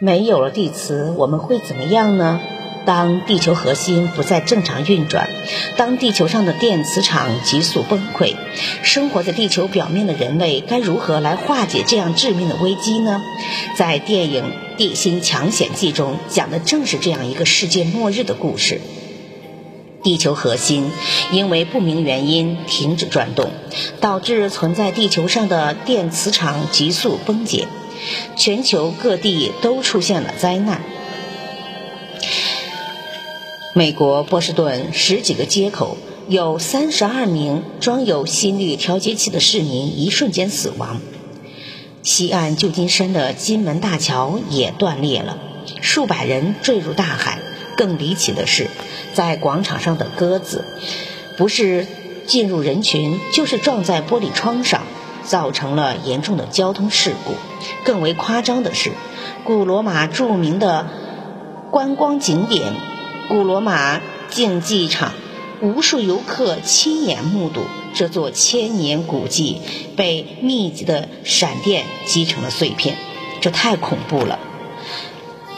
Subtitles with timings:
[0.00, 2.40] 没有了地磁，我们会怎么样呢？
[2.86, 5.28] 当地球核心不再正常运转，
[5.76, 8.36] 当地球上的电磁场急速崩溃，
[8.82, 13.20] 生活在地球表面的人类该如何来化解这样致命的危机呢？
[13.76, 14.44] 在电影
[14.78, 18.80] 《地心抢险记》中讲的正是这样一个世界末日的故事。
[20.04, 20.92] 地球核心
[21.32, 23.50] 因为不明原因停止转动，
[24.00, 27.66] 导致存在地球上的电磁场急速崩解，
[28.36, 30.82] 全球各地都出现了灾难。
[33.74, 35.96] 美国波士顿十几个街口
[36.28, 41.00] 有三十二名装有心率调节器的市民一瞬间死亡。
[42.02, 45.38] 西岸旧金山的金门大桥也断裂了，
[45.82, 47.38] 数百人坠入大海。
[47.76, 48.66] 更离奇的是，
[49.14, 50.64] 在广场上的鸽子，
[51.36, 51.86] 不是
[52.26, 54.82] 进入人群，就是撞在玻璃窗上，
[55.28, 57.34] 造成了严重的交通事故。
[57.84, 58.90] 更为夸张的是，
[59.44, 60.88] 古罗马著名的
[61.70, 62.74] 观光景点。
[63.28, 65.12] 古罗马竞技场，
[65.60, 67.60] 无数游客亲眼目睹
[67.94, 69.60] 这座千年古迹
[69.96, 72.96] 被密集的闪电击成了碎片，
[73.42, 74.38] 这太恐怖了。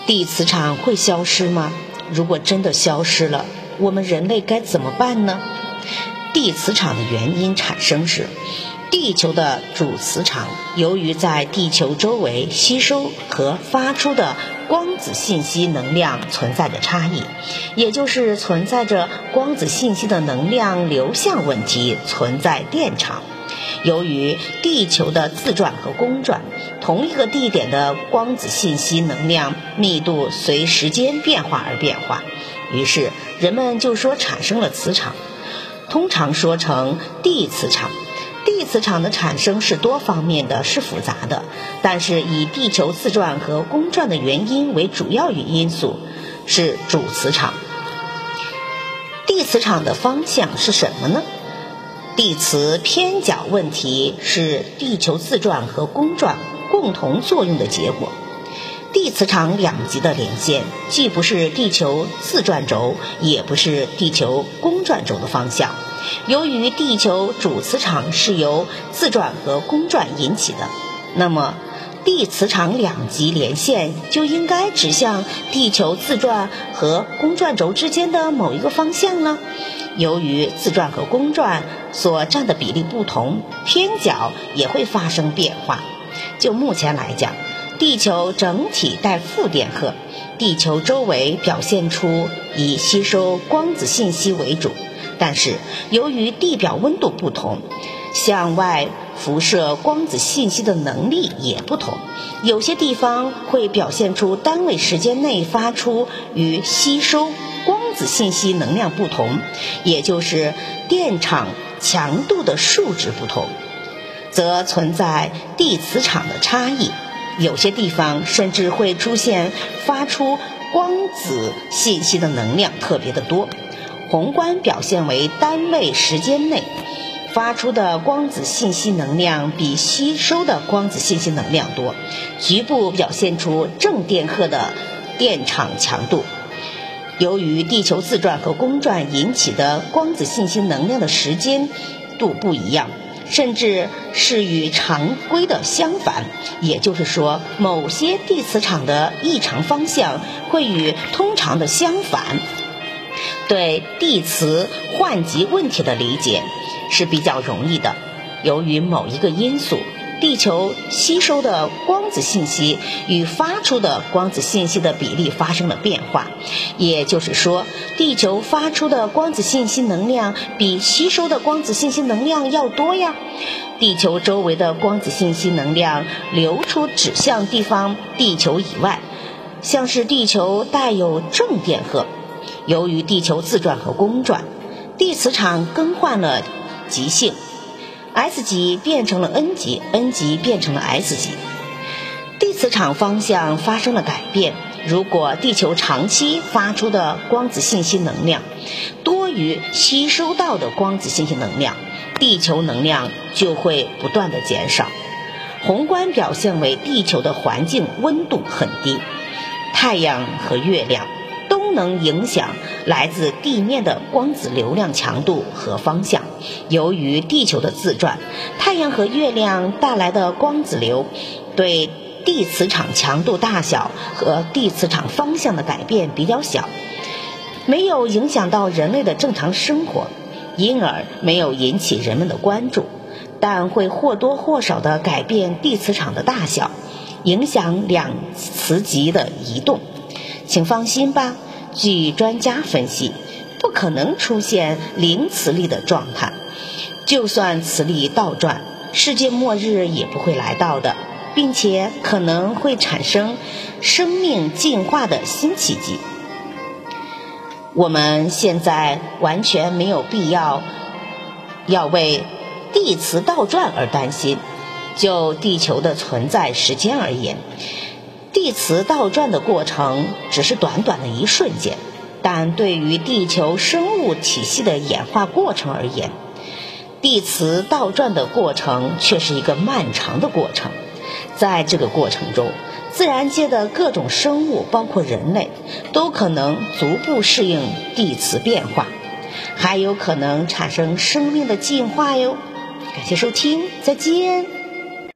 [0.06, 1.72] 地磁场会消失吗？
[2.11, 3.44] 如果真的消失了，
[3.78, 5.39] 我们人类该怎么办呢？
[6.34, 8.27] 地磁场的原因产生是。
[8.91, 14.34] 地球的主磁场由于在地球周围吸收和发出的
[14.69, 17.22] 光子信息能量存在着差异，
[17.77, 23.22] 也就是存在着光子信息的能量流向问题，存在电场。
[23.82, 26.42] 由于地球的自转和公转，
[26.80, 32.22] 同一个地点的光子信息能量密度随时间变化而变化，
[32.72, 35.14] 于是人们就说产生了磁场，
[35.88, 37.91] 通常说成地磁场。
[38.61, 41.44] 地磁场的产生是多方面的，是复杂的，
[41.80, 45.98] 但是以地球自转和公转的原因为主要因素，
[46.44, 47.55] 是主磁场。
[49.27, 51.22] 地磁场的方向是什么呢？
[52.16, 56.37] 地磁偏角问题是地球自转和公转
[56.71, 58.12] 共同作用的结果。
[59.03, 65.75] 地磁场两极的连线，既不是地球自转轴，也不是地球公转轴的方向。
[66.27, 70.69] 由于地球主磁场是由自转和公转引起的，
[71.15, 71.55] 那么
[72.05, 79.39] 地磁场两极连线就应该指向地球自转和公转轴之间的某一个方向呢？
[79.97, 85.81] 由于自转和公转所占的比例不同，偏角也会发生变化。
[86.39, 87.33] 就目前来讲。
[87.80, 89.94] 地球整体带负电荷，
[90.36, 94.70] 地球周围表现出以吸收光子信息为主，
[95.18, 95.54] 但是
[95.91, 97.62] 由于地表温度不同，
[98.12, 101.94] 向外辐射光子信息的能力也不同，
[102.42, 107.32] 有些地方会表现出单位时间内发出与吸收
[107.64, 109.38] 光子信息能量不同，
[109.84, 110.52] 也就是
[110.91, 111.48] 电场
[111.80, 113.47] 强度的数值不同，
[114.30, 116.91] 则存在地磁场的差异。
[117.41, 119.51] 有些地方甚至会出现
[119.87, 120.39] 发出
[120.73, 123.49] 光子信息的能量特别的多，
[124.11, 126.62] 宏观表现为单位时间内
[127.33, 131.95] 发出的光子信息能量比吸收的光子信息能量多，
[132.39, 134.75] 局部表现出正电荷的
[135.17, 136.25] 电场强度。
[137.19, 141.69] 由于地球自转和公转引起的光子信息能量的时间
[142.19, 142.91] 度不一样。
[143.30, 146.26] 甚至是与常规的相反，
[146.60, 150.20] 也就是说，某些地磁场的异常方向
[150.50, 152.41] 会与通常的相反。
[153.48, 154.68] 对地磁
[154.98, 156.42] 换极问题的理解
[156.91, 157.94] 是比较容易的，
[158.42, 159.78] 由于某一个因素。
[160.20, 166.26] 地球吸收的光子信息与发出的光子信息的比例发生了变化，
[166.76, 167.64] 也就是说，
[167.97, 173.14] 地球发出的光子信息能量比吸收的光子信息能量要多呀。
[173.78, 176.04] 地球周围的光子信息能量
[176.34, 179.00] 流出指向地方地球以外，
[179.62, 182.04] 像是地球带有正电荷，
[182.66, 184.45] 由于地球自转和公转，
[184.98, 186.42] 地磁场更换了
[186.89, 187.33] 极性。
[188.15, 191.30] S 级变成了 N 级，N 级变成了 S 级，
[192.39, 194.54] 地磁场方向发生了改变。
[194.86, 198.42] 如果地球长期发出的光子信息能量
[199.04, 201.77] 多于吸收到的光子信息能量，
[202.18, 204.86] 地球能量就会不断的减少。
[205.62, 208.98] 宏观表现为地球的环境温度很低，
[209.74, 211.07] 太阳和月亮。
[211.60, 212.48] 都能影响
[212.86, 216.22] 来自地面的光子流量强度和方向。
[216.71, 218.18] 由于地球的自转，
[218.59, 221.04] 太阳和月亮带来的光子流
[221.57, 221.91] 对
[222.24, 226.66] 地磁场强度大小和地磁场方向的改变比较小，
[227.66, 230.07] 没有影响到人类的正常生活，
[230.57, 232.86] 因而没有引起人们的关注，
[233.39, 236.71] 但会或多或少的改变地磁场的大小，
[237.24, 239.80] 影响两磁极的移动。
[240.47, 241.36] 请放心吧，
[241.75, 243.13] 据专家分析，
[243.61, 246.33] 不可能出现零磁力的状态，
[247.07, 248.63] 就算磁力倒转。
[248.93, 250.97] 世界末日也不会来到的，
[251.34, 253.37] 并且可能会产生
[253.81, 255.99] 生命进化的新奇迹。
[257.75, 260.62] 我们现在完全没有必要
[261.67, 262.25] 要为
[262.73, 264.38] 地磁倒转而担心。
[264.97, 267.38] 就地球的存在时间而言，
[268.32, 271.76] 地磁倒转的过程只是短短的一瞬间，
[272.23, 276.12] 但对于地球生物体系的演化过程而言，
[277.02, 280.71] 地磁倒转的过程却是一个漫长的过程，
[281.37, 282.52] 在这个过程中，
[282.92, 285.50] 自然界的各种生物，包括人类，
[285.92, 287.61] 都可能逐步适应
[287.97, 288.87] 地磁变化，
[289.56, 292.37] 还有可能产生生命的进化哟。
[292.94, 294.60] 感谢收听，再见。